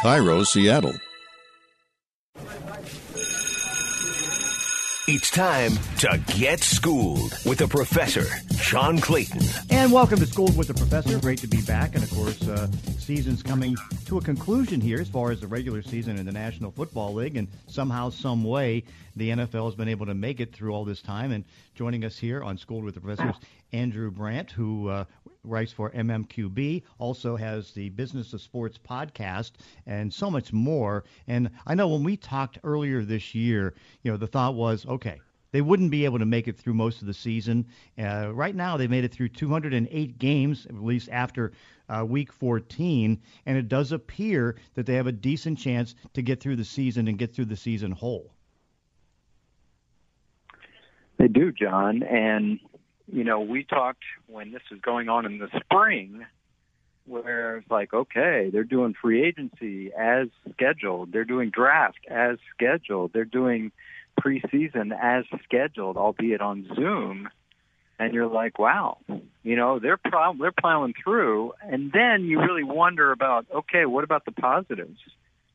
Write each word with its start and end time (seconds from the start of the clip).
KIRO, 0.00 0.46
Seattle. 0.46 0.94
It's 5.06 5.30
time 5.30 5.72
to 5.98 6.18
get 6.38 6.60
schooled 6.60 7.34
with 7.44 7.58
the 7.58 7.68
professor, 7.68 8.24
John 8.54 8.98
Clayton. 8.98 9.42
And 9.68 9.92
welcome 9.92 10.18
to 10.18 10.24
Schooled 10.24 10.56
with 10.56 10.68
the 10.68 10.74
Professor. 10.74 11.18
Great 11.18 11.40
to 11.40 11.48
be 11.48 11.60
back. 11.62 11.94
And 11.94 12.02
of 12.02 12.10
course, 12.12 12.40
uh, 12.48 12.68
season's 12.98 13.42
coming 13.42 13.76
to 14.06 14.16
a 14.16 14.22
conclusion 14.22 14.80
here 14.80 15.02
as 15.02 15.08
far 15.08 15.32
as 15.32 15.40
the 15.40 15.48
regular 15.48 15.82
season 15.82 16.16
in 16.16 16.24
the 16.24 16.32
National 16.32 16.70
Football 16.70 17.12
League. 17.12 17.36
And 17.36 17.48
somehow, 17.66 18.08
some 18.08 18.42
way, 18.42 18.84
the 19.16 19.28
NFL 19.30 19.66
has 19.66 19.74
been 19.74 19.88
able 19.88 20.06
to 20.06 20.14
make 20.14 20.40
it 20.40 20.54
through 20.54 20.72
all 20.72 20.86
this 20.86 21.02
time. 21.02 21.30
And 21.30 21.44
joining 21.74 22.06
us 22.06 22.16
here 22.16 22.42
on 22.42 22.56
Schooled 22.56 22.84
with 22.84 22.94
the 22.94 23.02
Professor 23.02 23.28
is 23.28 23.36
Andrew 23.72 24.10
Brandt, 24.10 24.52
who 24.52 24.88
uh, 24.88 25.04
writes 25.44 25.72
for 25.72 25.90
MMQB, 25.90 26.82
also 26.98 27.36
has 27.36 27.72
the 27.72 27.88
Business 27.90 28.32
of 28.32 28.40
Sports 28.40 28.78
podcast, 28.78 29.52
and 29.86 30.12
so 30.12 30.30
much 30.30 30.52
more. 30.52 31.04
And 31.26 31.50
I 31.66 31.74
know 31.74 31.88
when 31.88 32.04
we 32.04 32.16
talked 32.16 32.58
earlier 32.64 33.02
this 33.02 33.34
year, 33.34 33.74
you 34.02 34.10
know, 34.10 34.16
the 34.16 34.26
thought 34.26 34.54
was, 34.54 34.86
okay, 34.86 35.20
they 35.52 35.62
wouldn't 35.62 35.90
be 35.90 36.04
able 36.04 36.18
to 36.18 36.26
make 36.26 36.46
it 36.46 36.56
through 36.56 36.74
most 36.74 37.00
of 37.00 37.06
the 37.06 37.14
season. 37.14 37.66
Uh, 37.98 38.30
right 38.32 38.54
now, 38.54 38.76
they 38.76 38.86
made 38.86 39.04
it 39.04 39.12
through 39.12 39.30
208 39.30 40.18
games, 40.18 40.66
at 40.66 40.82
least 40.82 41.08
after 41.10 41.52
uh, 41.88 42.04
week 42.04 42.32
14, 42.32 43.20
and 43.46 43.58
it 43.58 43.68
does 43.68 43.92
appear 43.92 44.56
that 44.74 44.86
they 44.86 44.94
have 44.94 45.08
a 45.08 45.12
decent 45.12 45.58
chance 45.58 45.94
to 46.14 46.22
get 46.22 46.40
through 46.40 46.56
the 46.56 46.64
season 46.64 47.08
and 47.08 47.18
get 47.18 47.34
through 47.34 47.46
the 47.46 47.56
season 47.56 47.90
whole. 47.90 48.32
They 51.18 51.28
do, 51.28 51.52
John. 51.52 52.02
And, 52.02 52.60
you 53.12 53.24
know, 53.24 53.40
we 53.40 53.64
talked 53.64 54.04
when 54.26 54.52
this 54.52 54.62
was 54.70 54.80
going 54.80 55.08
on 55.08 55.26
in 55.26 55.38
the 55.38 55.48
spring 55.64 56.24
where 57.06 57.58
it's 57.58 57.70
like, 57.70 57.92
okay, 57.92 58.50
they're 58.52 58.64
doing 58.64 58.94
free 59.00 59.24
agency 59.24 59.92
as 59.92 60.28
scheduled. 60.52 61.12
They're 61.12 61.24
doing 61.24 61.50
draft 61.50 61.98
as 62.08 62.38
scheduled. 62.54 63.12
They're 63.12 63.24
doing 63.24 63.72
preseason 64.20 64.92
as 64.98 65.24
scheduled, 65.44 65.96
albeit 65.96 66.40
on 66.40 66.68
Zoom. 66.74 67.28
And 67.98 68.14
you're 68.14 68.28
like, 68.28 68.58
wow, 68.58 68.98
you 69.42 69.56
know, 69.56 69.78
they're 69.78 69.98
they're 70.38 70.52
plowing 70.52 70.94
through. 71.02 71.52
And 71.62 71.92
then 71.92 72.24
you 72.24 72.40
really 72.40 72.64
wonder 72.64 73.12
about, 73.12 73.46
okay, 73.54 73.84
what 73.84 74.04
about 74.04 74.24
the 74.24 74.32
positives? 74.32 75.00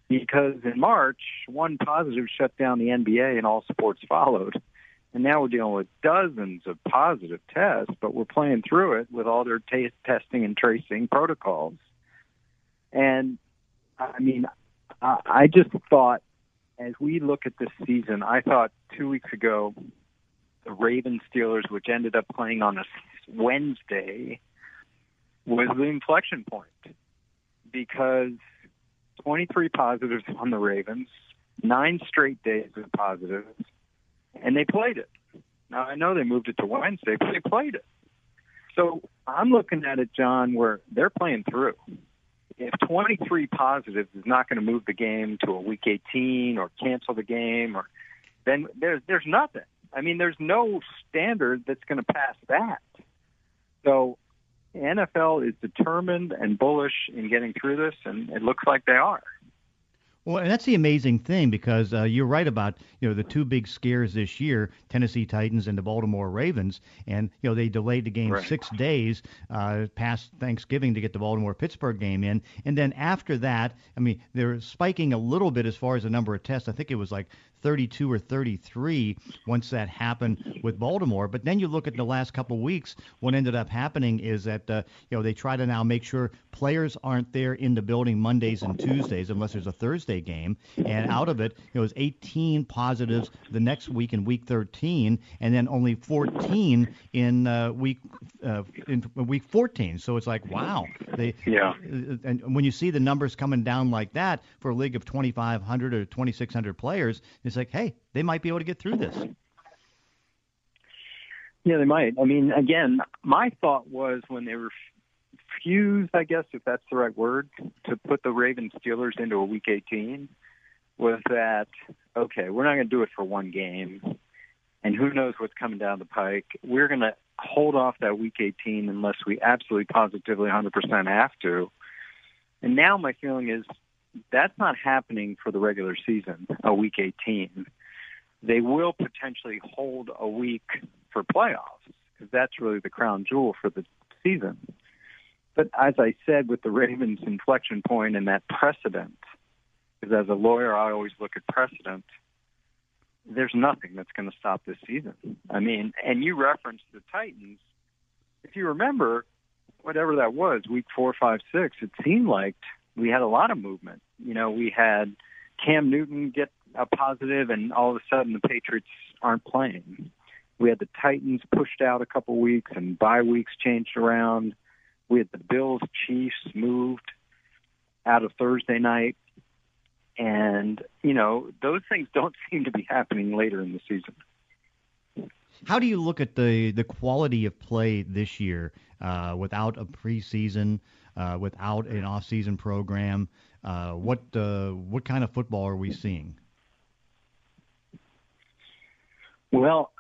Because 0.08 0.56
in 0.64 0.80
March, 0.80 1.22
one 1.48 1.78
positive 1.78 2.26
shut 2.38 2.56
down 2.58 2.78
the 2.78 2.90
NBA 2.90 3.38
and 3.38 3.48
all 3.48 3.64
sports 3.72 4.02
followed. 4.08 4.62
And 5.16 5.24
now 5.24 5.42
we're 5.42 5.48
dealing 5.48 5.74
with 5.74 5.88
dozens 6.04 6.64
of 6.66 6.78
positive 6.84 7.40
tests, 7.54 7.94
but 8.02 8.14
we're 8.14 8.26
playing 8.26 8.64
through 8.68 9.00
it 9.00 9.08
with 9.10 9.28
all 9.28 9.46
their 9.46 9.60
t- 9.60 9.94
testing 10.06 10.44
and 10.44 10.58
tracing 10.58 11.08
protocols. 11.08 11.78
And 12.92 13.38
I 13.98 14.20
mean, 14.20 14.46
I, 15.02 15.20
I 15.26 15.48
just 15.48 15.70
thought 15.90 16.22
as 16.78 16.96
we 17.00 17.22
look 17.22 17.46
at 17.46 17.54
this 17.58 17.70
season, 17.88 18.24
I 18.24 18.42
thought 18.42 18.74
two 18.98 19.08
weeks 19.08 19.32
ago 19.32 19.74
the 20.66 20.74
Ravens 20.74 21.22
Steelers, 21.34 21.72
which 21.72 21.86
ended 21.88 22.18
up 22.18 22.26
playing 22.36 22.62
on 22.62 22.78
a 22.78 22.84
Wednesday, 23.30 24.42
was 25.46 25.70
the 25.78 25.84
inflection 25.84 26.44
point 26.44 26.68
because 27.72 28.34
23 29.24 29.70
positives 29.70 30.26
on 30.38 30.50
the 30.50 30.58
Ravens, 30.58 31.08
nine 31.64 32.02
straight 32.06 32.44
days 32.44 32.72
of 32.76 32.92
positives, 32.92 33.64
and 34.42 34.56
they 34.56 34.66
played 34.66 34.98
it. 34.98 35.10
Now 35.70 35.84
I 35.84 35.96
know 35.96 36.14
they 36.14 36.24
moved 36.24 36.48
it 36.48 36.58
to 36.60 36.66
Wednesday, 36.66 37.16
but 37.20 37.32
they 37.32 37.40
played 37.40 37.76
it. 37.76 37.86
So 38.76 39.02
I'm 39.28 39.50
looking 39.50 39.84
at 39.86 40.00
it, 40.00 40.10
John, 40.14 40.54
where 40.54 40.82
they're 40.92 41.10
playing 41.10 41.46
through 41.50 41.76
if 42.58 42.74
23 42.88 43.48
positives 43.48 44.10
is 44.16 44.24
not 44.26 44.48
going 44.48 44.64
to 44.64 44.72
move 44.72 44.84
the 44.86 44.94
game 44.94 45.38
to 45.44 45.52
a 45.52 45.60
week 45.60 45.84
18 45.86 46.58
or 46.58 46.72
cancel 46.82 47.14
the 47.14 47.24
game, 47.24 47.76
or 47.76 47.88
then 48.46 48.68
there's 48.80 49.02
there's 49.08 49.26
nothing. 49.26 49.64
I 49.94 50.02
mean, 50.02 50.18
there's 50.18 50.36
no 50.40 50.82
standard 51.10 51.64
that's 51.68 51.84
going 51.88 51.98
to 51.98 52.14
pass 52.14 52.36
that. 52.48 52.82
So, 53.84 54.18
NFL 54.76 55.48
is 55.48 55.54
determined 55.62 56.34
and 56.34 56.58
bullish 56.58 57.10
in 57.14 57.30
getting 57.30 57.54
through 57.54 57.78
this, 57.78 57.96
and 58.04 58.30
it 58.30 58.42
looks 58.42 58.64
like 58.68 58.86
they 58.86 58.94
are. 58.94 59.24
Well, 60.26 60.38
and 60.38 60.50
that's 60.50 60.66
the 60.66 60.74
amazing 60.74 61.20
thing 61.20 61.52
because 61.52 61.94
uh, 61.94 62.04
you're 62.04 62.26
right 62.26 62.48
about 62.48 62.80
you 63.00 63.08
know 63.08 63.14
the 63.14 63.24
two 63.24 63.46
big 63.46 63.68
scares 63.68 64.16
this 64.16 64.40
year: 64.40 64.72
Tennessee 64.90 65.24
Titans 65.24 65.68
and 65.68 65.78
the 65.78 65.84
Baltimore 65.84 66.32
Ravens, 66.32 66.82
and 67.06 67.30
you 67.44 67.50
know 67.50 67.54
they 67.54 67.70
delayed 67.70 68.06
the 68.06 68.12
game 68.12 68.32
right. 68.32 68.44
six 68.44 68.68
days 68.72 69.22
uh, 69.52 69.86
past 69.94 70.32
Thanksgiving 70.40 70.96
to 70.96 71.02
get 71.02 71.14
the 71.14 71.20
Baltimore 71.20 71.54
Pittsburgh 71.54 72.00
game 72.00 72.24
in, 72.24 72.42
and 72.66 72.76
then 72.76 72.92
after 72.94 73.38
that, 73.38 73.76
I 73.96 74.00
mean 74.00 74.20
they're 74.34 74.60
spiking 74.60 75.14
a 75.14 75.18
little 75.18 75.52
bit 75.52 75.68
as 75.68 75.76
far 75.76 75.96
as 75.96 76.04
the 76.04 76.10
number 76.10 76.34
of 76.34 76.42
tests. 76.42 76.68
I 76.68 76.72
think 76.72 76.90
it 76.90 76.96
was 76.96 77.12
like 77.12 77.28
32 77.66 78.12
or 78.12 78.20
33 78.20 79.18
once 79.48 79.72
that 79.72 79.90
happened 79.90 80.60
with 80.62 80.78
Baltimore. 80.78 81.28
But 81.28 81.44
then 81.44 81.58
you 81.58 81.68
look 81.68 81.88
at 81.88 81.96
the 81.96 82.06
last 82.06 82.32
couple 82.32 82.58
of 82.58 82.62
weeks. 82.62 82.96
What 83.22 83.34
ended 83.34 83.56
up 83.56 83.68
happening 83.68 84.20
is 84.20 84.44
that 84.44 84.70
uh, 84.70 84.84
you 85.10 85.18
know 85.18 85.24
they 85.24 85.34
try 85.34 85.58
to 85.58 85.66
now 85.66 85.84
make 85.84 86.04
sure 86.04 86.30
players 86.52 86.96
aren't 87.04 87.34
there 87.34 87.54
in 87.56 87.74
the 87.74 87.82
building 87.82 88.20
Mondays 88.20 88.62
and 88.62 88.80
Tuesdays 88.80 89.32
unless 89.32 89.54
there's 89.54 89.66
a 89.66 89.72
Thursday 89.72 90.22
game. 90.22 90.56
And 90.86 91.10
out 91.10 91.28
of 91.28 91.42
it, 91.42 91.58
it 91.74 91.80
was 91.80 91.92
18 91.96 92.66
positives 92.66 93.32
the 93.50 93.60
next 93.60 93.90
week 93.90 94.14
in 94.14 94.26
week 94.26 94.44
13, 94.46 95.18
and 95.42 95.54
then 95.54 95.68
only 95.68 95.96
14 95.96 96.88
in 97.14 97.48
uh, 97.48 97.72
week 97.72 98.00
uh, 98.46 98.62
in 98.88 99.04
week 99.16 99.44
14. 99.44 99.98
So 99.98 100.18
it's 100.18 100.28
like 100.28 100.46
wow, 100.52 100.86
they 101.18 101.34
yeah. 101.48 101.74
And 101.82 102.54
when 102.54 102.64
you 102.64 102.72
see 102.72 102.92
the 102.92 103.00
numbers 103.00 103.36
coming 103.36 103.64
down 103.64 103.90
like 103.90 104.14
that 104.14 104.44
for 104.60 104.70
a 104.70 104.76
league 104.76 104.96
of 104.96 105.04
2,500 105.04 105.94
or 105.96 106.06
2,600 106.06 106.78
players, 106.78 107.24
it's 107.44 107.55
it's 107.56 107.58
like, 107.58 107.72
hey, 107.72 107.96
they 108.14 108.24
might 108.24 108.42
be 108.42 108.50
able 108.50 108.60
to 108.60 108.66
get 108.66 108.80
through 108.80 108.98
this. 108.98 109.16
Yeah, 111.64 111.78
they 111.78 111.86
might. 111.86 112.16
I 112.20 112.26
mean, 112.26 112.52
again, 112.52 113.00
my 113.24 113.52
thought 113.62 113.90
was 113.90 114.22
when 114.28 114.46
they 114.46 114.54
refused, 114.54 116.12
I 116.14 116.26
guess, 116.26 116.44
if 116.52 116.64
that's 116.66 116.84
the 116.92 116.98
right 116.98 117.18
word, 117.18 117.50
to 117.86 117.98
put 117.98 118.24
the 118.24 118.32
Ravens 118.32 118.72
Steelers 118.80 119.20
into 119.20 119.38
a 119.38 119.46
Week 119.46 119.64
18, 119.68 120.28
was 120.98 121.22
that 121.30 121.68
okay? 122.16 122.50
We're 122.50 122.66
not 122.66 122.76
going 122.76 122.90
to 122.90 122.96
do 122.96 123.02
it 123.04 123.10
for 123.16 123.24
one 123.24 123.52
game, 123.52 124.18
and 124.84 124.96
who 124.96 125.12
knows 125.12 125.34
what's 125.38 125.54
coming 125.54 125.80
down 125.80 126.00
the 126.00 126.06
pike. 126.06 126.46
We're 126.64 126.88
going 126.88 127.00
to 127.00 127.16
hold 127.40 127.76
off 127.76 127.96
that 128.02 128.20
Week 128.20 128.36
18 128.40 128.90
unless 128.90 129.16
we 129.26 129.40
absolutely, 129.42 129.86
positively, 129.86 130.50
100% 130.50 131.08
have 131.08 131.32
to. 131.42 131.72
And 132.62 132.76
now 132.76 132.98
my 132.98 133.14
feeling 133.14 133.50
is 133.50 133.66
that's 134.32 134.58
not 134.58 134.76
happening 134.78 135.38
for 135.42 135.52
the 135.52 135.60
regular 135.60 135.96
season, 136.06 136.48
a 136.64 136.74
week 136.74 136.96
18. 136.98 137.66
They 138.44 138.62
will 138.62 138.94
potentially 138.94 139.60
hold 139.64 140.10
a 140.18 140.28
week 140.28 140.64
for 141.12 141.24
playoffs 141.24 141.62
because 142.14 142.32
that's 142.32 142.60
really 142.60 142.80
the 142.80 142.90
crown 142.90 143.26
jewel 143.28 143.56
for 143.60 143.70
the 143.70 143.84
season. 144.24 144.58
But 145.56 145.70
as 145.78 145.96
I 145.98 146.16
said, 146.26 146.50
with 146.50 146.62
the 146.62 146.72
Ravens' 146.72 147.20
inflection 147.26 147.82
point 147.88 148.16
and 148.16 148.28
that 148.28 148.44
precedent, 148.48 149.18
because 150.00 150.14
as 150.14 150.30
a 150.30 150.34
lawyer, 150.34 150.76
I 150.76 150.92
always 150.92 151.14
look 151.20 151.32
at 151.36 151.48
precedent. 151.48 152.04
There's 153.26 153.54
nothing 153.56 153.92
that's 153.96 154.12
going 154.12 154.30
to 154.30 154.36
stop 154.38 154.62
this 154.68 154.78
season. 154.86 155.16
I 155.50 155.60
mean, 155.60 155.94
and 156.06 156.24
you 156.24 156.40
referenced 156.40 156.84
the 156.94 157.02
Titans. 157.12 157.60
If 158.44 158.56
you 158.56 158.68
remember, 158.68 159.26
whatever 159.82 160.18
that 160.18 160.34
was, 160.34 160.64
week 160.70 160.86
four, 160.96 161.14
five, 161.20 161.40
six, 161.52 161.78
it 161.82 161.90
seemed 162.04 162.28
like 162.28 162.56
we 162.96 163.10
had 163.10 163.22
a 163.22 163.28
lot 163.28 163.52
of 163.52 163.58
movement. 163.58 164.02
You 164.24 164.34
know, 164.34 164.52
we 164.52 164.74
had 164.76 165.16
Cam 165.64 165.90
Newton 165.90 166.32
get 166.32 166.50
a 166.74 166.86
positive, 166.86 167.50
and 167.50 167.74
all 167.74 167.92
of 167.92 167.98
a 167.98 168.16
sudden 168.16 168.34
the 168.34 168.40
Patriots 168.40 168.88
aren't 169.22 169.44
playing. 169.46 170.12
We 170.58 170.70
had 170.70 170.80
the 170.80 170.88
Titans 171.02 171.42
pushed 171.54 171.82
out 171.82 172.02
a 172.02 172.06
couple 172.06 172.38
weeks, 172.38 172.72
and 172.76 172.98
bye 172.98 173.22
weeks 173.22 173.52
changed 173.62 173.98
around. 173.98 174.56
We 175.10 175.20
had 175.20 175.30
the 175.32 175.38
Bills 175.38 175.82
Chiefs 176.08 176.36
moved 176.54 177.12
out 178.06 178.24
of 178.24 178.32
Thursday 178.38 178.80
night. 178.80 179.16
And, 180.18 180.82
you 181.04 181.14
know, 181.14 181.52
those 181.62 181.82
things 181.90 182.08
don't 182.14 182.36
seem 182.52 182.66
to 182.66 182.72
be 182.72 182.86
happening 182.90 183.36
later 183.36 183.62
in 183.62 183.74
the 183.74 183.82
season. 183.88 184.16
How 185.66 185.80
do 185.80 185.88
you 185.88 186.02
look 186.02 186.20
at 186.20 186.36
the, 186.36 186.72
the 186.72 186.84
quality 186.84 187.46
of 187.46 187.58
play 187.60 188.02
this 188.02 188.40
year 188.40 188.74
uh, 189.02 189.36
without 189.38 189.78
a 189.78 189.86
preseason, 189.86 190.80
uh, 191.18 191.38
without 191.40 191.88
an 191.88 192.04
off-season 192.04 192.58
program? 192.58 193.30
Uh, 193.64 193.92
what 193.92 194.22
uh, 194.36 194.70
what 194.70 195.06
kind 195.06 195.24
of 195.24 195.32
football 195.32 195.68
are 195.68 195.76
we 195.76 195.92
seeing? 195.92 196.38
Well, 199.52 199.92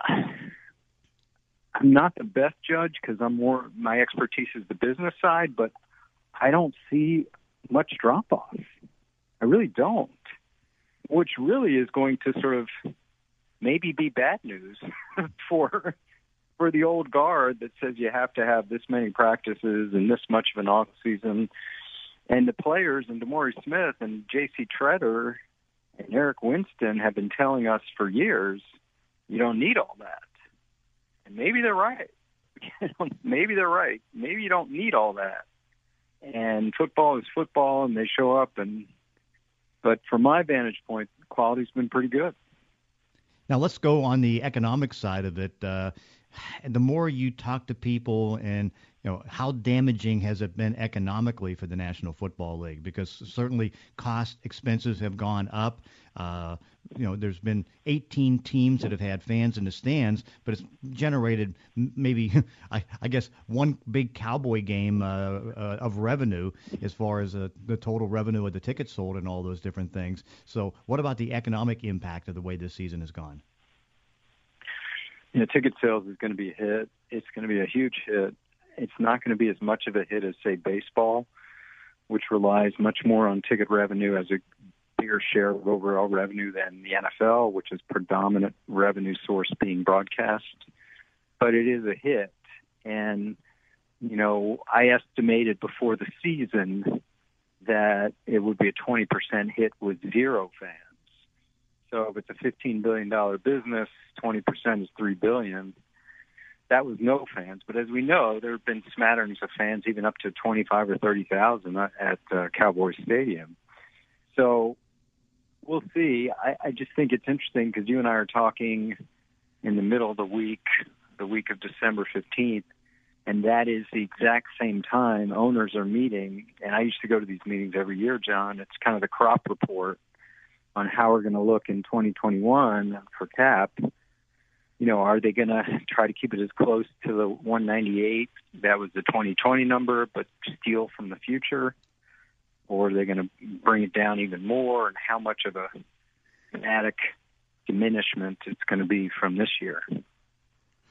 I'm 1.75 1.91
not 1.91 2.13
the 2.15 2.23
best 2.23 2.55
judge 2.67 2.95
because 3.01 3.17
I'm 3.21 3.37
more 3.37 3.71
my 3.77 4.01
expertise 4.01 4.47
is 4.55 4.63
the 4.67 4.75
business 4.75 5.13
side, 5.21 5.55
but 5.55 5.71
I 6.39 6.51
don't 6.51 6.75
see 6.89 7.25
much 7.69 7.93
drop 7.99 8.25
off. 8.31 8.55
I 9.41 9.45
really 9.45 9.67
don't, 9.67 10.11
which 11.09 11.31
really 11.37 11.75
is 11.75 11.89
going 11.89 12.17
to 12.25 12.33
sort 12.39 12.55
of 12.55 12.67
maybe 13.61 13.91
be 13.91 14.09
bad 14.09 14.39
news 14.43 14.77
for 15.49 15.95
for 16.57 16.71
the 16.71 16.83
old 16.83 17.11
guard 17.11 17.59
that 17.59 17.71
says 17.81 17.95
you 17.97 18.09
have 18.11 18.33
to 18.33 18.45
have 18.45 18.69
this 18.69 18.81
many 18.89 19.09
practices 19.09 19.93
and 19.93 20.09
this 20.09 20.21
much 20.29 20.49
of 20.55 20.59
an 20.59 20.67
off 20.67 20.87
season 21.03 21.49
And 22.29 22.47
the 22.47 22.53
players 22.53 23.05
and 23.07 23.21
DeMaurice 23.21 23.63
Smith 23.63 23.95
and 23.99 24.23
J.C. 24.31 24.67
Tretter 24.79 25.35
and 25.97 26.13
Eric 26.13 26.41
Winston 26.41 26.99
have 26.99 27.15
been 27.15 27.29
telling 27.29 27.67
us 27.67 27.81
for 27.97 28.09
years, 28.09 28.61
you 29.27 29.37
don't 29.37 29.59
need 29.59 29.77
all 29.77 29.95
that. 29.99 30.23
And 31.25 31.35
maybe 31.35 31.61
they're 31.61 31.73
right. 31.73 32.09
maybe 33.23 33.55
they're 33.55 33.69
right. 33.69 34.01
Maybe 34.13 34.43
you 34.43 34.49
don't 34.49 34.71
need 34.71 34.93
all 34.93 35.13
that. 35.13 35.45
And 36.21 36.73
football 36.75 37.17
is 37.19 37.25
football, 37.33 37.85
and 37.85 37.95
they 37.95 38.07
show 38.07 38.35
up. 38.35 38.57
And 38.57 38.85
but 39.83 39.99
from 40.09 40.23
my 40.23 40.41
vantage 40.41 40.81
point, 40.87 41.09
quality's 41.29 41.69
been 41.75 41.89
pretty 41.89 42.07
good. 42.07 42.33
Now 43.47 43.59
let's 43.59 43.77
go 43.77 44.03
on 44.03 44.21
the 44.21 44.41
economic 44.41 44.93
side 44.93 45.25
of 45.25 45.37
it. 45.37 45.63
Uh, 45.63 45.91
the 46.67 46.79
more 46.79 47.09
you 47.09 47.31
talk 47.31 47.67
to 47.67 47.75
people 47.75 48.35
and 48.37 48.71
you 49.03 49.11
know 49.11 49.21
how 49.27 49.51
damaging 49.51 50.19
has 50.21 50.41
it 50.41 50.57
been 50.57 50.75
economically 50.77 51.53
for 51.53 51.67
the 51.67 51.75
National 51.75 52.11
Football 52.11 52.59
League? 52.59 52.81
Because 52.81 53.09
certainly 53.09 53.71
cost 53.97 54.37
expenses 54.43 54.99
have 54.99 55.15
gone 55.15 55.47
up. 55.51 55.81
Uh, 56.15 56.55
you 56.97 57.05
know, 57.05 57.15
there's 57.15 57.39
been 57.39 57.65
18 57.85 58.39
teams 58.39 58.81
that 58.81 58.91
have 58.91 58.99
had 58.99 59.21
fans 59.21 59.59
in 59.59 59.65
the 59.65 59.71
stands, 59.71 60.23
but 60.43 60.53
it's 60.53 60.63
generated 60.89 61.55
maybe, 61.75 62.31
I, 62.71 62.83
I 63.01 63.07
guess, 63.07 63.29
one 63.45 63.77
big 63.91 64.15
Cowboy 64.15 64.61
game 64.61 65.03
uh, 65.03 65.05
uh, 65.05 65.77
of 65.81 65.97
revenue 65.97 66.51
as 66.81 66.93
far 66.93 67.21
as 67.21 67.35
uh, 67.35 67.49
the 67.65 67.77
total 67.77 68.07
revenue 68.07 68.47
of 68.47 68.53
the 68.53 68.59
tickets 68.59 68.93
sold 68.93 69.17
and 69.17 69.27
all 69.27 69.43
those 69.43 69.59
different 69.59 69.93
things. 69.93 70.23
So, 70.45 70.73
what 70.87 70.99
about 70.99 71.17
the 71.17 71.33
economic 71.33 71.83
impact 71.83 72.27
of 72.27 72.33
the 72.35 72.41
way 72.41 72.55
this 72.55 72.73
season 72.73 73.01
has 73.01 73.11
gone? 73.11 73.43
You 75.35 75.41
know, 75.41 75.45
ticket 75.45 75.73
sales 75.83 76.07
is 76.07 76.17
going 76.17 76.31
to 76.31 76.37
be 76.37 76.51
a 76.51 76.53
hit. 76.53 76.89
It's 77.11 77.27
going 77.35 77.47
to 77.47 77.53
be 77.53 77.59
a 77.59 77.65
huge 77.65 77.95
hit 78.05 78.35
it's 78.77 78.93
not 78.99 79.23
going 79.23 79.31
to 79.31 79.37
be 79.37 79.49
as 79.49 79.61
much 79.61 79.83
of 79.87 79.95
a 79.95 80.03
hit 80.07 80.23
as 80.23 80.35
say 80.43 80.55
baseball, 80.55 81.27
which 82.07 82.23
relies 82.31 82.73
much 82.79 82.99
more 83.05 83.27
on 83.27 83.41
ticket 83.41 83.69
revenue 83.69 84.17
as 84.17 84.27
a 84.31 84.39
bigger 84.97 85.21
share 85.33 85.49
of 85.49 85.67
overall 85.67 86.07
revenue 86.07 86.51
than 86.51 86.83
the 86.83 86.91
NFL, 86.91 87.51
which 87.51 87.71
is 87.71 87.79
predominant 87.89 88.55
revenue 88.67 89.15
source 89.25 89.51
being 89.59 89.83
broadcast. 89.83 90.43
But 91.39 91.53
it 91.53 91.67
is 91.67 91.85
a 91.85 91.95
hit, 91.95 92.33
and 92.83 93.35
you 94.01 94.15
know 94.15 94.59
I 94.71 94.89
estimated 94.89 95.59
before 95.59 95.95
the 95.95 96.07
season 96.23 97.01
that 97.67 98.13
it 98.27 98.39
would 98.39 98.57
be 98.57 98.69
a 98.69 98.73
20% 98.73 99.07
hit 99.55 99.73
with 99.79 99.97
zero 100.13 100.51
fans. 100.59 100.71
So 101.95 102.07
if 102.09 102.17
it's 102.17 102.29
a 102.29 102.43
15 102.43 102.81
billion 102.81 103.07
dollar 103.07 103.37
business, 103.37 103.87
20% 104.21 104.43
is 104.83 104.89
3 104.97 105.13
billion 105.13 105.73
that 106.69 106.85
was 106.85 106.97
no 106.99 107.25
fans. 107.33 107.61
But 107.65 107.75
as 107.75 107.87
we 107.89 108.01
know, 108.01 108.39
there 108.41 108.51
have 108.51 108.65
been 108.65 108.83
smatterings 108.95 109.37
of 109.41 109.49
fans, 109.57 109.83
even 109.87 110.05
up 110.05 110.17
to 110.19 110.31
25 110.31 110.89
or 110.89 110.97
30,000 110.97 111.77
at 111.77 112.19
uh, 112.31 112.47
Cowboy 112.57 112.93
Stadium. 113.03 113.55
So 114.35 114.77
we'll 115.65 115.83
see. 115.93 116.31
I, 116.31 116.55
I 116.63 116.71
just 116.71 116.91
think 116.95 117.11
it's 117.11 117.25
interesting 117.27 117.67
because 117.67 117.87
you 117.87 117.99
and 117.99 118.07
I 118.07 118.11
are 118.11 118.25
talking 118.25 118.97
in 119.63 119.75
the 119.75 119.81
middle 119.81 120.11
of 120.11 120.17
the 120.17 120.25
week, 120.25 120.63
the 121.17 121.27
week 121.27 121.49
of 121.51 121.59
December 121.59 122.07
15th, 122.13 122.63
and 123.27 123.43
that 123.45 123.67
is 123.67 123.85
the 123.91 124.03
exact 124.03 124.47
same 124.59 124.83
time 124.83 125.31
owners 125.31 125.75
are 125.75 125.85
meeting. 125.85 126.47
And 126.63 126.75
I 126.75 126.81
used 126.81 127.01
to 127.01 127.07
go 127.07 127.19
to 127.19 127.25
these 127.25 127.39
meetings 127.45 127.73
every 127.75 127.97
year, 127.97 128.19
John. 128.19 128.59
It's 128.59 128.77
kind 128.83 128.95
of 128.95 129.01
the 129.01 129.07
crop 129.07 129.47
report 129.49 129.99
on 130.75 130.87
how 130.87 131.11
we're 131.11 131.21
going 131.21 131.33
to 131.33 131.41
look 131.41 131.69
in 131.69 131.83
2021 131.83 132.99
for 133.17 133.27
cap 133.27 133.71
you 134.77 134.87
know, 134.87 134.99
are 134.99 135.19
they 135.19 135.31
going 135.31 135.47
to 135.49 135.63
try 135.89 136.07
to 136.07 136.13
keep 136.13 136.33
it 136.33 136.39
as 136.39 136.49
close 136.51 136.85
to 137.05 137.13
the 137.13 137.27
198 137.27 138.29
that 138.61 138.79
was 138.79 138.89
the 138.93 139.01
2020 139.01 139.63
number, 139.63 140.07
but 140.13 140.27
steal 140.59 140.89
from 140.95 141.09
the 141.09 141.15
future, 141.15 141.75
or 142.67 142.87
are 142.87 142.93
they 142.93 143.05
going 143.05 143.17
to 143.17 143.29
bring 143.63 143.83
it 143.83 143.93
down 143.93 144.19
even 144.19 144.45
more? 144.45 144.87
And 144.87 144.97
how 144.97 145.19
much 145.19 145.41
of 145.45 145.55
a 145.55 145.67
dramatic 146.51 146.95
diminishment 147.67 148.39
it's 148.45 148.63
going 148.67 148.79
to 148.79 148.85
be 148.85 149.09
from 149.09 149.37
this 149.37 149.49
year? 149.61 149.81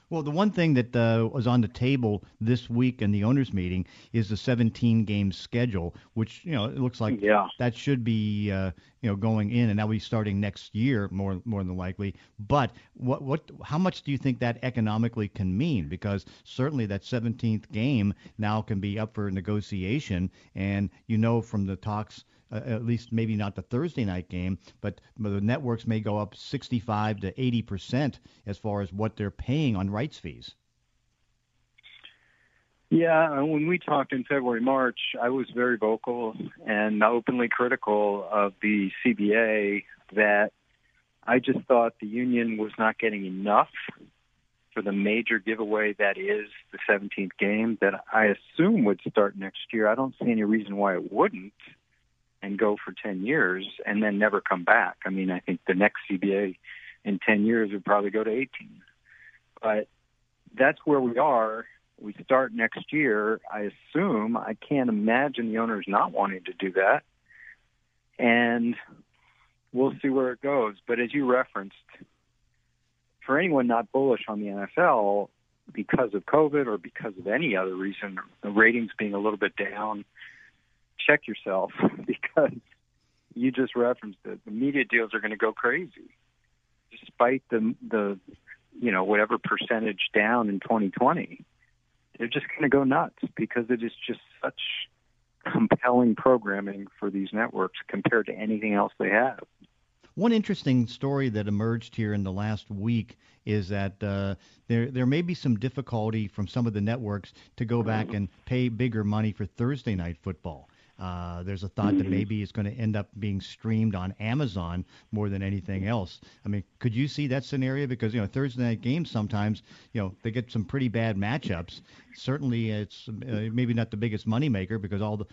Well, 0.09 0.21
the 0.21 0.31
one 0.31 0.51
thing 0.51 0.75
that 0.75 0.95
uh, 0.95 1.27
was 1.31 1.47
on 1.47 1.61
the 1.61 1.67
table 1.67 2.23
this 2.39 2.69
week 2.69 3.01
in 3.01 3.11
the 3.11 3.23
owners' 3.23 3.51
meeting 3.51 3.87
is 4.13 4.29
the 4.29 4.37
17 4.37 5.03
game 5.03 5.31
schedule, 5.31 5.95
which 6.13 6.45
you 6.45 6.51
know 6.51 6.65
it 6.65 6.77
looks 6.77 7.01
like 7.01 7.21
yeah. 7.21 7.47
that 7.57 7.75
should 7.75 8.03
be 8.03 8.51
uh, 8.51 8.71
you 9.01 9.09
know 9.09 9.15
going 9.15 9.49
in, 9.51 9.69
and 9.69 9.79
that 9.79 9.87
will 9.87 9.95
be 9.95 9.99
starting 9.99 10.39
next 10.39 10.75
year 10.75 11.09
more 11.11 11.41
more 11.43 11.63
than 11.63 11.75
likely. 11.75 12.13
But 12.37 12.71
what 12.93 13.23
what 13.23 13.49
how 13.63 13.79
much 13.79 14.03
do 14.03 14.11
you 14.11 14.19
think 14.19 14.39
that 14.39 14.59
economically 14.61 15.27
can 15.27 15.57
mean? 15.57 15.89
Because 15.89 16.25
certainly 16.43 16.85
that 16.85 17.01
17th 17.01 17.71
game 17.71 18.13
now 18.37 18.61
can 18.61 18.79
be 18.79 18.99
up 18.99 19.15
for 19.15 19.31
negotiation, 19.31 20.29
and 20.53 20.91
you 21.07 21.17
know 21.17 21.41
from 21.41 21.65
the 21.65 21.75
talks 21.75 22.25
uh, 22.51 22.61
at 22.65 22.85
least 22.85 23.11
maybe 23.11 23.35
not 23.35 23.55
the 23.55 23.61
Thursday 23.61 24.05
night 24.05 24.29
game, 24.29 24.57
but, 24.81 25.01
the 25.17 25.41
networks 25.41 25.87
may 25.87 25.99
go 25.99 26.17
up 26.17 26.35
65 26.35 27.21
to 27.21 27.41
80 27.41 27.61
percent 27.63 28.19
as 28.45 28.57
far 28.57 28.81
as 28.81 28.91
what 28.91 29.15
they're 29.15 29.31
paying 29.31 29.75
on 29.75 29.89
rights 29.89 30.17
fees. 30.17 30.55
Yeah, 32.89 33.41
when 33.41 33.67
we 33.67 33.79
talked 33.79 34.13
in 34.13 34.23
February, 34.23 34.61
March, 34.61 34.99
I 35.19 35.29
was 35.29 35.47
very 35.53 35.77
vocal 35.77 36.35
and 36.65 37.01
openly 37.03 37.49
critical 37.49 38.27
of 38.31 38.53
the 38.61 38.91
CBA 39.03 39.83
that 40.13 40.51
I 41.23 41.39
just 41.39 41.59
thought 41.67 41.93
the 41.99 42.07
union 42.07 42.57
was 42.57 42.71
not 42.77 42.99
getting 42.99 43.25
enough 43.25 43.69
for 44.73 44.81
the 44.81 44.91
major 44.91 45.39
giveaway 45.39 45.93
that 45.93 46.17
is 46.17 46.47
the 46.71 46.77
17th 46.87 47.31
game 47.39 47.77
that 47.81 48.03
I 48.13 48.35
assume 48.35 48.83
would 48.83 49.01
start 49.09 49.35
next 49.35 49.73
year. 49.73 49.87
I 49.87 49.95
don't 49.95 50.13
see 50.21 50.29
any 50.29 50.43
reason 50.43 50.75
why 50.77 50.95
it 50.95 51.11
wouldn't 51.11 51.53
and 52.45 52.59
go 52.59 52.77
for 52.83 52.93
10 53.03 53.25
years 53.25 53.67
and 53.85 54.03
then 54.03 54.19
never 54.19 54.39
come 54.39 54.63
back. 54.63 54.97
I 55.03 55.09
mean, 55.09 55.31
I 55.31 55.39
think 55.39 55.61
the 55.67 55.73
next 55.73 56.01
CBA 56.09 56.57
in 57.03 57.19
10 57.19 57.45
years 57.45 57.71
would 57.71 57.83
probably 57.83 58.11
go 58.11 58.23
to 58.23 58.29
18. 58.29 58.49
But 59.61 59.87
that's 60.55 60.77
where 60.85 61.01
we 61.01 61.17
are. 61.17 61.65
We 61.99 62.13
start 62.23 62.53
next 62.53 62.93
year. 62.93 63.41
I 63.51 63.71
assume, 63.71 64.37
I 64.37 64.55
can't 64.67 64.89
imagine 64.89 65.51
the 65.51 65.57
owners 65.57 65.85
not 65.87 66.11
wanting 66.11 66.43
to 66.43 66.53
do 66.53 66.71
that. 66.73 67.01
And 68.19 68.75
we'll 69.73 69.93
see 70.01 70.09
where 70.09 70.31
it 70.31 70.41
goes. 70.41 70.75
But 70.87 70.99
as 70.99 71.13
you 71.13 71.25
referenced, 71.25 71.75
for 73.25 73.39
anyone 73.39 73.65
not 73.65 73.91
bullish 73.91 74.21
on 74.27 74.39
the 74.39 74.47
NFL 74.47 75.29
because 75.73 76.13
of 76.13 76.25
COVID 76.27 76.67
or 76.67 76.77
because 76.77 77.13
of 77.17 77.25
any 77.25 77.55
other 77.55 77.75
reason, 77.75 78.19
the 78.43 78.51
ratings 78.51 78.91
being 78.99 79.15
a 79.15 79.19
little 79.19 79.39
bit 79.39 79.55
down, 79.55 80.05
check 81.05 81.27
yourself 81.27 81.71
because 82.35 82.51
you 83.33 83.51
just 83.51 83.75
referenced 83.75 84.19
it. 84.25 84.39
The 84.45 84.51
media 84.51 84.85
deals 84.85 85.13
are 85.13 85.19
going 85.19 85.31
to 85.31 85.37
go 85.37 85.51
crazy, 85.51 86.15
despite 86.91 87.43
the 87.49 87.75
the 87.87 88.19
you 88.79 88.91
know 88.91 89.03
whatever 89.03 89.37
percentage 89.37 90.09
down 90.13 90.49
in 90.49 90.59
2020. 90.59 91.43
They're 92.17 92.27
just 92.27 92.47
going 92.47 92.63
to 92.63 92.69
go 92.69 92.83
nuts 92.85 93.19
because 93.35 93.65
it 93.69 93.83
is 93.83 93.91
just 94.07 94.21
such 94.41 94.59
compelling 95.51 96.15
programming 96.15 96.87
for 96.97 97.09
these 97.09 97.29
networks 97.33 97.77
compared 97.87 98.27
to 98.27 98.33
anything 98.33 98.73
else 98.73 98.93
they 98.97 99.09
have. 99.09 99.39
One 100.15 100.31
interesting 100.31 100.87
story 100.87 101.27
that 101.29 101.49
emerged 101.49 101.93
here 101.93 102.13
in 102.13 102.23
the 102.23 102.31
last 102.31 102.71
week 102.71 103.17
is 103.45 103.67
that 103.67 104.01
uh, 104.01 104.35
there 104.67 104.89
there 104.89 105.05
may 105.05 105.21
be 105.21 105.33
some 105.33 105.57
difficulty 105.57 106.27
from 106.29 106.47
some 106.47 106.65
of 106.65 106.73
the 106.73 106.81
networks 106.81 107.33
to 107.57 107.65
go 107.65 107.83
back 107.83 108.13
and 108.13 108.29
pay 108.45 108.69
bigger 108.69 109.03
money 109.03 109.33
for 109.33 109.45
Thursday 109.45 109.93
night 109.93 110.17
football. 110.21 110.69
Uh, 110.97 111.43
there's 111.43 111.63
a 111.63 111.67
thought 111.67 111.97
that 111.97 112.03
mm-hmm. 112.03 112.11
maybe 112.11 112.41
it's 112.41 112.53
going 112.53 112.65
to 112.65 112.71
end 112.71 112.95
up 112.95 113.09
being 113.19 113.41
streamed 113.41 113.95
on 113.95 114.13
Amazon 114.19 114.85
more 115.11 115.27
than 115.27 115.43
anything 115.43 115.87
else. 115.87 116.21
I 116.45 116.49
mean, 116.49 116.63
could 116.79 116.95
you 116.95 117.07
see 117.07 117.27
that 117.27 117.43
scenario? 117.43 117.85
Because 117.85 118.13
you 118.13 118.21
know 118.21 118.27
Thursday 118.27 118.63
night 118.63 118.81
games 118.81 119.11
sometimes 119.11 119.61
you 119.91 120.01
know 120.01 120.15
they 120.21 120.31
get 120.31 120.51
some 120.51 120.63
pretty 120.63 120.87
bad 120.87 121.17
matchups. 121.17 121.81
Certainly, 122.15 122.71
it's 122.71 123.09
uh, 123.09 123.49
maybe 123.51 123.73
not 123.73 123.91
the 123.91 123.97
biggest 123.97 124.25
moneymaker 124.27 124.81
because 124.81 125.01
all 125.01 125.17
the 125.17 125.25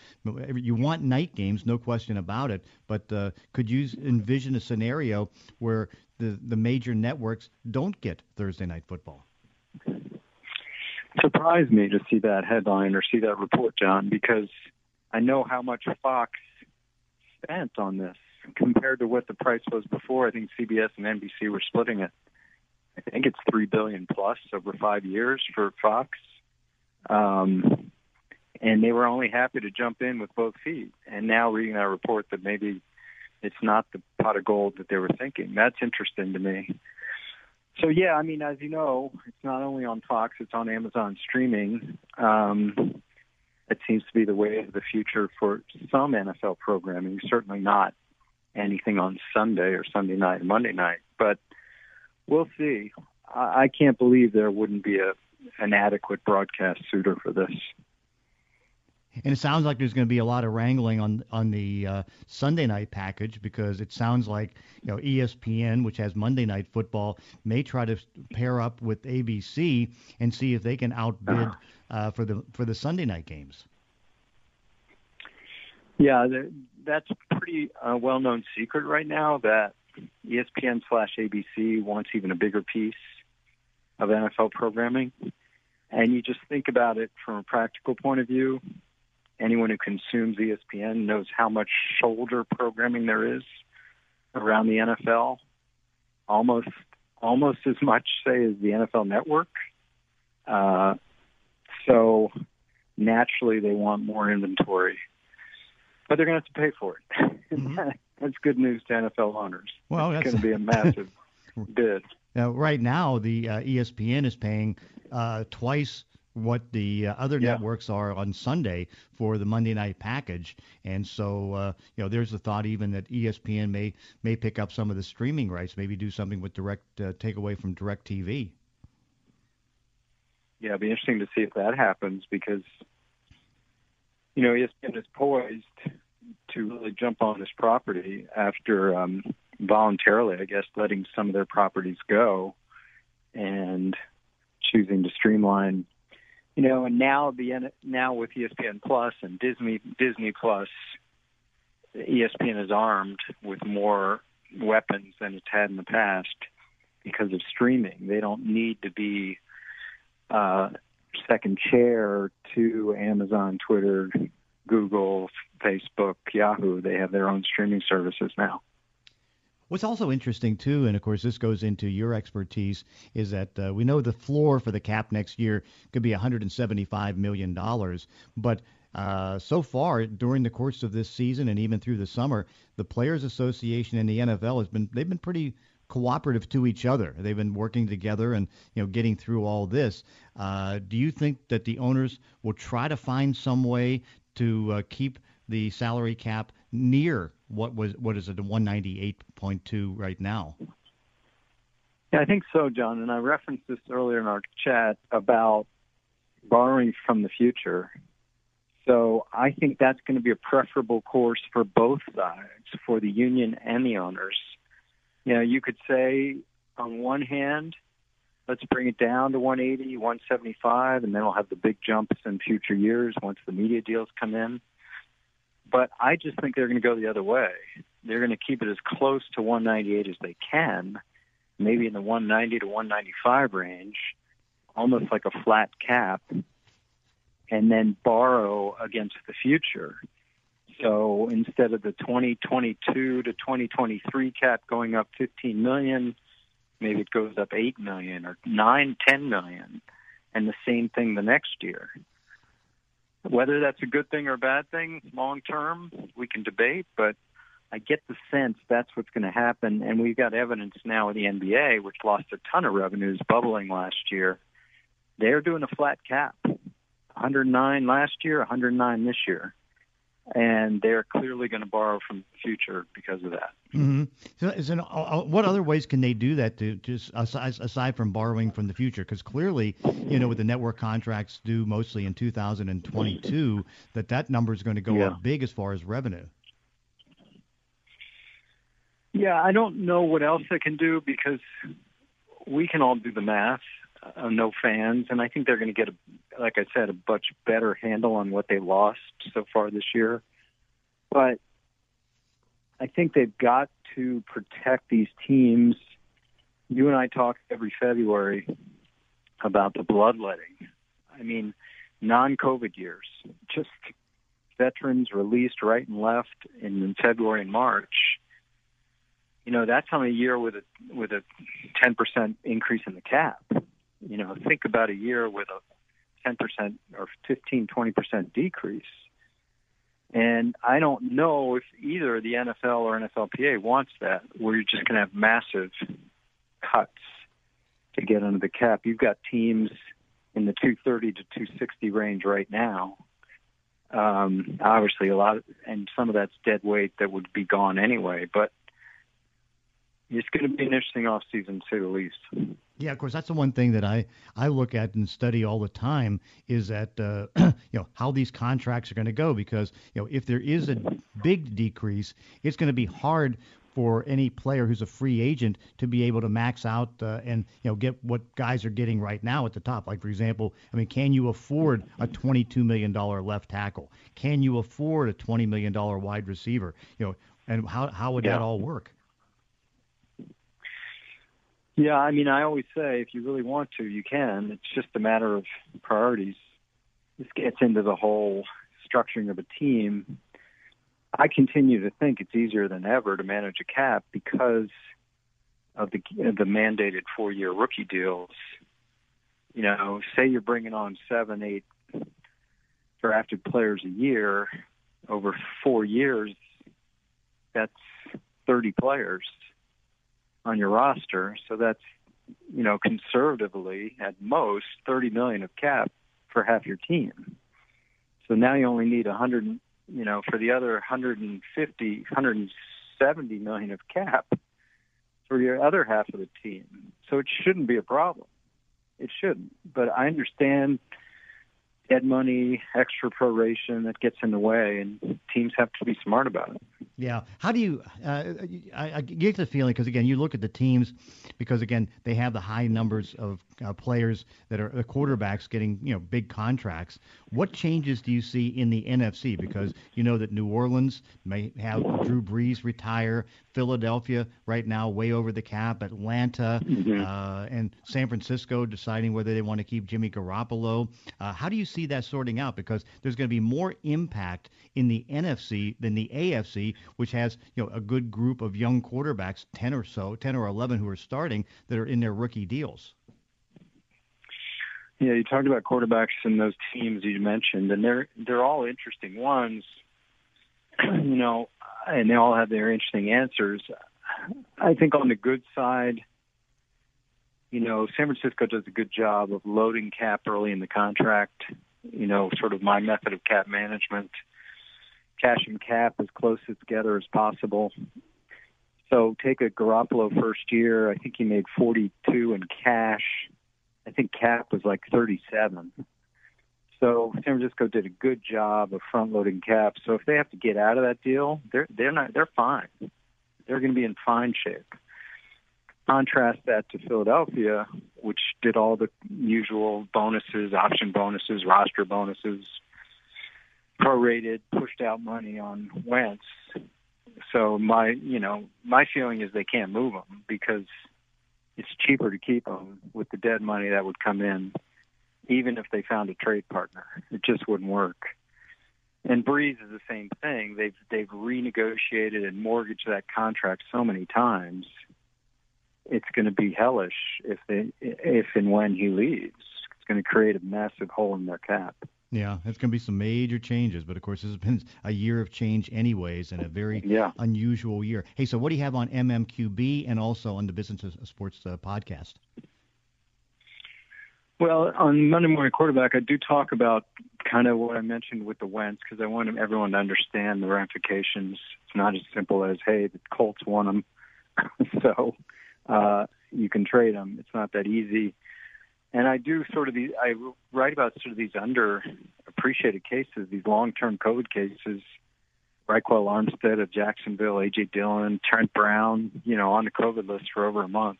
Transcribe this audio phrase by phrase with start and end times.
[0.56, 2.64] you want night games, no question about it.
[2.88, 5.88] But uh, could you envision a scenario where
[6.18, 9.26] the the major networks don't get Thursday night football?
[11.20, 14.48] surprised me to see that headline or see that report, John, because
[15.12, 16.32] I know how much Fox
[17.42, 18.16] spent on this
[18.56, 20.26] compared to what the price was before.
[20.26, 22.10] I think CBS and NBC were splitting it.
[22.96, 26.10] I think it's three billion plus over five years for Fox,
[27.08, 27.90] um,
[28.60, 30.92] and they were only happy to jump in with both feet.
[31.06, 32.82] And now reading that report that maybe
[33.42, 35.54] it's not the pot of gold that they were thinking.
[35.54, 36.78] That's interesting to me.
[37.80, 41.16] So yeah, I mean, as you know, it's not only on Fox; it's on Amazon
[41.26, 41.96] streaming.
[42.18, 43.02] Um,
[43.68, 47.20] It seems to be the way of the future for some NFL programming.
[47.28, 47.94] Certainly not
[48.54, 51.38] anything on Sunday or Sunday night or Monday night, but
[52.26, 52.92] we'll see.
[53.32, 55.12] I, I can't believe there wouldn't be a
[55.58, 57.50] an adequate broadcast suitor for this.
[59.24, 61.86] And it sounds like there's going to be a lot of wrangling on on the
[61.86, 66.66] uh, Sunday night package because it sounds like you know ESPN, which has Monday night
[66.72, 67.96] football, may try to
[68.32, 69.90] pair up with ABC
[70.20, 71.48] and see if they can outbid
[71.90, 73.64] uh, for the for the Sunday night games.
[75.98, 76.26] Yeah,
[76.84, 79.74] that's a pretty uh, well-known secret right now that
[80.26, 82.94] ESPN slash ABC wants even a bigger piece
[83.98, 85.12] of NFL programming.
[85.90, 88.60] And you just think about it from a practical point of view.
[89.42, 91.68] Anyone who consumes ESPN knows how much
[92.00, 93.42] shoulder programming there is
[94.34, 95.38] around the NFL.
[96.28, 96.68] Almost,
[97.20, 99.48] almost as much, say, as the NFL Network.
[100.46, 100.94] Uh,
[101.86, 102.30] so
[102.96, 104.98] naturally, they want more inventory,
[106.08, 107.40] but they're going to have to pay for it.
[107.50, 107.90] Mm-hmm.
[108.20, 109.68] that's good news to NFL owners.
[109.88, 111.08] Well, it's going to be a massive
[111.74, 112.02] bid.
[112.34, 114.76] Now, right now, the uh, ESPN is paying
[115.10, 117.52] uh, twice what the uh, other yeah.
[117.52, 122.30] networks are on Sunday for the Monday night package, and so uh, you know there's
[122.30, 125.96] the thought even that ESPN may may pick up some of the streaming rights, maybe
[125.96, 128.50] do something with direct uh, take away from Direct TV.
[130.60, 132.62] Yeah, it'd be interesting to see if that happens because
[134.34, 135.64] you know ESPN is poised
[136.54, 139.22] to really jump on this property after um,
[139.60, 142.54] voluntarily, I guess, letting some of their properties go
[143.34, 143.96] and
[144.60, 145.86] choosing to streamline.
[146.54, 150.68] You know, and now the now with ESPN Plus and Disney Disney Plus,
[151.96, 154.20] ESPN is armed with more
[154.60, 156.36] weapons than it's had in the past
[157.02, 158.06] because of streaming.
[158.06, 159.38] They don't need to be
[160.30, 160.70] uh,
[161.28, 164.10] second chair to Amazon, Twitter,
[164.66, 165.30] Google,
[165.64, 166.80] Facebook, Yahoo.
[166.80, 168.62] They have their own streaming services now.
[169.72, 173.72] What's also interesting too, and of course this goes into your expertise, is that uh,
[173.72, 175.62] we know the floor for the cap next year
[175.94, 178.60] could be 175 million dollars, but
[178.94, 182.44] uh, so far during the course of this season and even through the summer,
[182.76, 185.54] the Players Association and the NFL has been they've been pretty
[185.88, 187.14] cooperative to each other.
[187.16, 190.04] They've been working together and you know getting through all this.
[190.36, 194.02] Uh, do you think that the owners will try to find some way
[194.34, 200.56] to uh, keep the salary cap near what was what is it, 198.2 right now?
[202.12, 203.00] Yeah, I think so, John.
[203.00, 205.66] And I referenced this earlier in our chat about
[206.42, 207.90] borrowing from the future.
[208.86, 213.10] So I think that's going to be a preferable course for both sides, for the
[213.10, 214.36] union and the owners.
[215.24, 216.36] You know, you could say
[216.76, 217.76] on one hand,
[218.48, 222.40] let's bring it down to 180, 175, and then we'll have the big jumps in
[222.40, 224.60] future years once the media deals come in.
[225.72, 227.52] But I just think they're going to go the other way.
[228.04, 231.00] They're going to keep it as close to 198 as they can,
[231.58, 233.96] maybe in the 190 to 195 range,
[234.76, 236.20] almost like a flat cap,
[237.50, 239.96] and then borrow against the future.
[240.82, 246.16] So instead of the 2022 to 2023 cap going up 15 million,
[246.80, 249.80] maybe it goes up 8 million or 9, 10 million,
[250.34, 251.88] and the same thing the next year.
[253.28, 257.16] Whether that's a good thing or a bad thing long term, we can debate, but
[257.72, 259.82] I get the sense that's what's going to happen.
[259.82, 263.68] And we've got evidence now with the NBA, which lost a ton of revenues bubbling
[263.68, 264.38] last year.
[265.18, 269.54] They're doing a flat cap 109 last year, 109 this year
[270.34, 273.50] and they're clearly going to borrow from the future because of that.
[273.74, 274.04] Mm-hmm.
[274.38, 277.96] So, so uh, uh, what other ways can they do that to just aside, aside
[277.96, 279.02] from borrowing from the future?
[279.02, 279.74] Because clearly,
[280.06, 283.64] you know, with the network contracts due mostly in 2022,
[283.94, 285.08] that that number is going to go yeah.
[285.08, 286.24] up big as far as revenue.
[289.12, 291.40] Yeah, I don't know what else they can do because
[292.46, 293.60] we can all do the math
[294.02, 296.96] uh, no fans, and I think they're going to get, a, like I said, a
[297.08, 298.98] much better handle on what they lost
[299.32, 300.22] so far this year.
[301.10, 301.38] But
[302.80, 305.76] I think they've got to protect these teams.
[306.68, 308.46] You and I talk every February
[309.42, 310.68] about the bloodletting.
[311.14, 311.54] I mean,
[312.00, 313.06] non-COVID years,
[313.54, 313.68] just
[314.58, 316.28] veterans released right and left
[316.60, 318.18] in, February and March.
[319.44, 320.62] You know, that's on a year with a
[320.94, 321.22] with a
[321.84, 323.42] 10% increase in the cap
[324.08, 328.82] you know, think about a year with a 10% or 15, 20% decrease.
[330.14, 334.84] And I don't know if either the NFL or NFLPA wants that, where you're just
[334.84, 335.70] going to have massive
[336.60, 336.92] cuts
[337.94, 338.82] to get under the cap.
[338.84, 339.70] You've got teams
[340.34, 342.96] in the 230 to 260 range right now,
[343.90, 347.78] Um, obviously, a lot, of, and some of that's dead weight that would be gone
[347.78, 348.26] anyway.
[348.32, 348.52] But
[350.10, 352.16] it's going to be an interesting off season, to say the least.
[352.82, 355.60] Yeah, of course, that's the one thing that I I look at and study all
[355.60, 357.28] the time is that uh,
[357.70, 360.68] you know how these contracts are going to go because you know if there is
[360.68, 360.76] a
[361.22, 362.12] big decrease,
[362.42, 363.38] it's going to be hard
[363.72, 367.44] for any player who's a free agent to be able to max out uh, and
[367.62, 369.86] you know get what guys are getting right now at the top.
[369.86, 373.92] Like for example, I mean, can you afford a 22 million dollar left tackle?
[374.16, 376.74] Can you afford a 20 million dollar wide receiver?
[376.98, 378.32] You know, and how how would yeah.
[378.32, 378.92] that all work?
[381.76, 384.50] Yeah, I mean, I always say if you really want to, you can.
[384.52, 385.44] It's just a matter of
[385.82, 386.34] priorities.
[387.18, 388.44] This gets into the whole
[388.90, 390.18] structuring of a team
[391.18, 394.68] I continue to think it's easier than ever to manage a cap because
[395.76, 398.30] of the the mandated four year rookie deals.
[399.54, 401.64] You know, say you're bringing on seven, eight
[403.02, 404.48] drafted players a year
[405.08, 406.34] over four years.
[407.52, 407.72] That's
[408.46, 409.24] 30 players
[410.44, 411.36] on your roster.
[411.48, 411.82] So that's,
[412.54, 415.90] you know, conservatively at most 30 million of cap
[416.28, 417.36] for half your team.
[418.28, 419.58] So now you only need 100
[419.88, 424.26] you know, for the other 150, 170 million of cap
[425.28, 426.92] for your other half of the team.
[427.08, 428.26] So it shouldn't be a problem.
[428.98, 429.54] It shouldn't.
[429.72, 430.78] But I understand
[431.88, 436.26] dead money, extra proration that gets in the way, and teams have to be smart
[436.26, 436.62] about it.
[436.96, 437.22] Yeah.
[437.38, 437.82] How do you?
[438.04, 438.34] Uh,
[438.74, 440.92] I, I get the feeling because again, you look at the teams
[441.38, 445.78] because again they have the high numbers of uh, players that are the quarterbacks getting
[445.82, 446.98] you know big contracts.
[447.30, 449.38] What changes do you see in the NFC?
[449.38, 455.12] Because you know that New Orleans may have Drew Brees retire, Philadelphia right now way
[455.12, 457.02] over the cap, Atlanta, mm-hmm.
[457.02, 460.88] uh, and San Francisco deciding whether they want to keep Jimmy Garoppolo.
[461.20, 462.56] Uh, how do you see that sorting out?
[462.56, 467.36] Because there's going to be more impact in the NFC than the AFC, which has
[467.54, 470.88] you know a good group of young quarterbacks, ten or so, ten or eleven who
[470.88, 472.94] are starting that are in their rookie deals.
[475.00, 479.16] Yeah, you talked about quarterbacks and those teams you mentioned, and they're they're all interesting
[479.16, 479.64] ones.
[480.82, 481.48] you know,
[481.86, 483.62] and they all have their interesting answers.
[484.58, 486.00] I think on the good side,
[487.50, 491.42] you know, San Francisco does a good job of loading cap early in the contract.
[491.82, 494.10] You know, sort of my method of cap management,
[495.22, 497.72] cash and cap as close together as possible.
[498.90, 500.90] So take a Garoppolo first year.
[500.90, 503.04] I think he made 42 in cash.
[503.86, 505.72] I think cap was like 37.
[506.78, 509.76] So San Francisco did a good job of front loading cap.
[509.86, 512.68] So if they have to get out of that deal, they're they're not they're fine.
[513.46, 514.74] They're going to be in fine shape.
[515.88, 522.44] Contrast that to Philadelphia, which did all the usual bonuses, option bonuses, roster bonuses,
[523.82, 526.24] prorated, pushed out money on Wentz.
[527.32, 530.64] So my, you know, my feeling is they can't move them because
[531.56, 534.52] it's cheaper to keep them with the dead money that would come in
[535.28, 536.84] even if they found a trade partner.
[537.10, 538.06] It just wouldn't work.
[539.04, 540.54] And Brees is the same thing.
[540.56, 544.66] They've they've renegotiated and mortgaged that contract so many times.
[545.90, 549.34] It's going to be hellish if they if and when he leaves.
[549.76, 551.74] It's going to create a massive hole in their cap.
[552.12, 554.90] Yeah, it's going to be some major changes, but of course, this has been a
[554.90, 557.10] year of change, anyways, and a very yeah.
[557.18, 558.04] unusual year.
[558.16, 561.40] Hey, so what do you have on MMQB and also on the Business of Sports
[561.46, 562.14] uh, podcast?
[564.38, 566.84] Well, on Monday Morning Quarterback, I do talk about
[567.24, 570.48] kind of what I mentioned with the Wentz because I want everyone to understand the
[570.48, 571.38] ramifications.
[571.64, 573.84] It's not as simple as, hey, the Colts won them,
[574.82, 575.14] so
[575.66, 577.16] uh, you can trade them.
[577.20, 578.14] It's not that easy.
[578.94, 579.90] And I do sort of these.
[580.00, 580.14] I
[580.52, 584.82] write about sort of these underappreciated cases, these long-term COVID cases.
[585.68, 590.44] Ryquell Armstead of Jacksonville, AJ Dillon, Trent Brown, you know, on the COVID list for
[590.44, 590.98] over a month.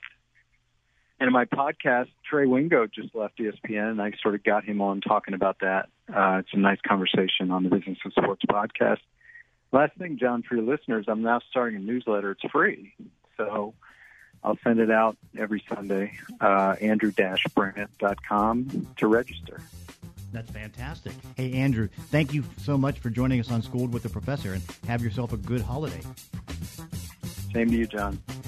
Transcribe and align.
And 1.21 1.29
in 1.29 1.33
my 1.33 1.45
podcast, 1.45 2.09
Trey 2.29 2.47
Wingo 2.47 2.87
just 2.87 3.15
left 3.15 3.39
ESPN, 3.39 3.93
and 3.93 4.03
I 4.03 4.13
sort 4.23 4.35
of 4.35 4.43
got 4.43 4.65
him 4.65 4.81
on 4.81 5.01
talking 5.01 5.35
about 5.35 5.59
that. 5.61 5.89
Uh, 6.13 6.39
it's 6.39 6.49
a 6.53 6.59
nice 6.59 6.81
conversation 6.87 7.51
on 7.51 7.65
the 7.65 7.69
Business 7.69 7.99
of 8.05 8.13
Sports 8.13 8.43
podcast. 8.51 8.99
Last 9.73 9.97
thing, 9.99 10.19
John, 10.19 10.43
for 10.43 10.57
your 10.57 10.65
listeners, 10.65 11.07
I'm 11.09 11.23
now 11.23 11.41
starting 11.51 11.77
a 11.77 11.81
newsletter. 11.81 12.33
It's 12.33 12.43
free, 12.51 12.95
so 13.37 13.75
I'll 14.45 14.59
send 14.65 14.81
it 14.81 14.91
out 14.91 15.17
every 15.39 15.63
Sunday. 15.69 16.19
Uh, 16.41 16.75
Andrew-Brandt.com 16.81 18.89
to 18.97 19.07
register. 19.07 19.61
That's 20.33 20.51
fantastic. 20.51 21.13
Hey, 21.37 21.53
Andrew, 21.53 21.89
thank 22.11 22.33
you 22.33 22.43
so 22.59 22.79
much 22.79 23.01
for 23.01 23.11
joining 23.11 23.39
us 23.39 23.51
on 23.51 23.63
Schooled 23.63 23.93
with 23.93 24.03
the 24.03 24.09
Professor, 24.09 24.55
and 24.55 24.63
have 24.89 25.03
yourself 25.03 25.33
a 25.33 25.37
good 25.37 25.61
holiday. 25.61 26.01
Same 27.53 27.71
to 27.71 27.77
you, 27.77 27.87
John. 27.87 28.19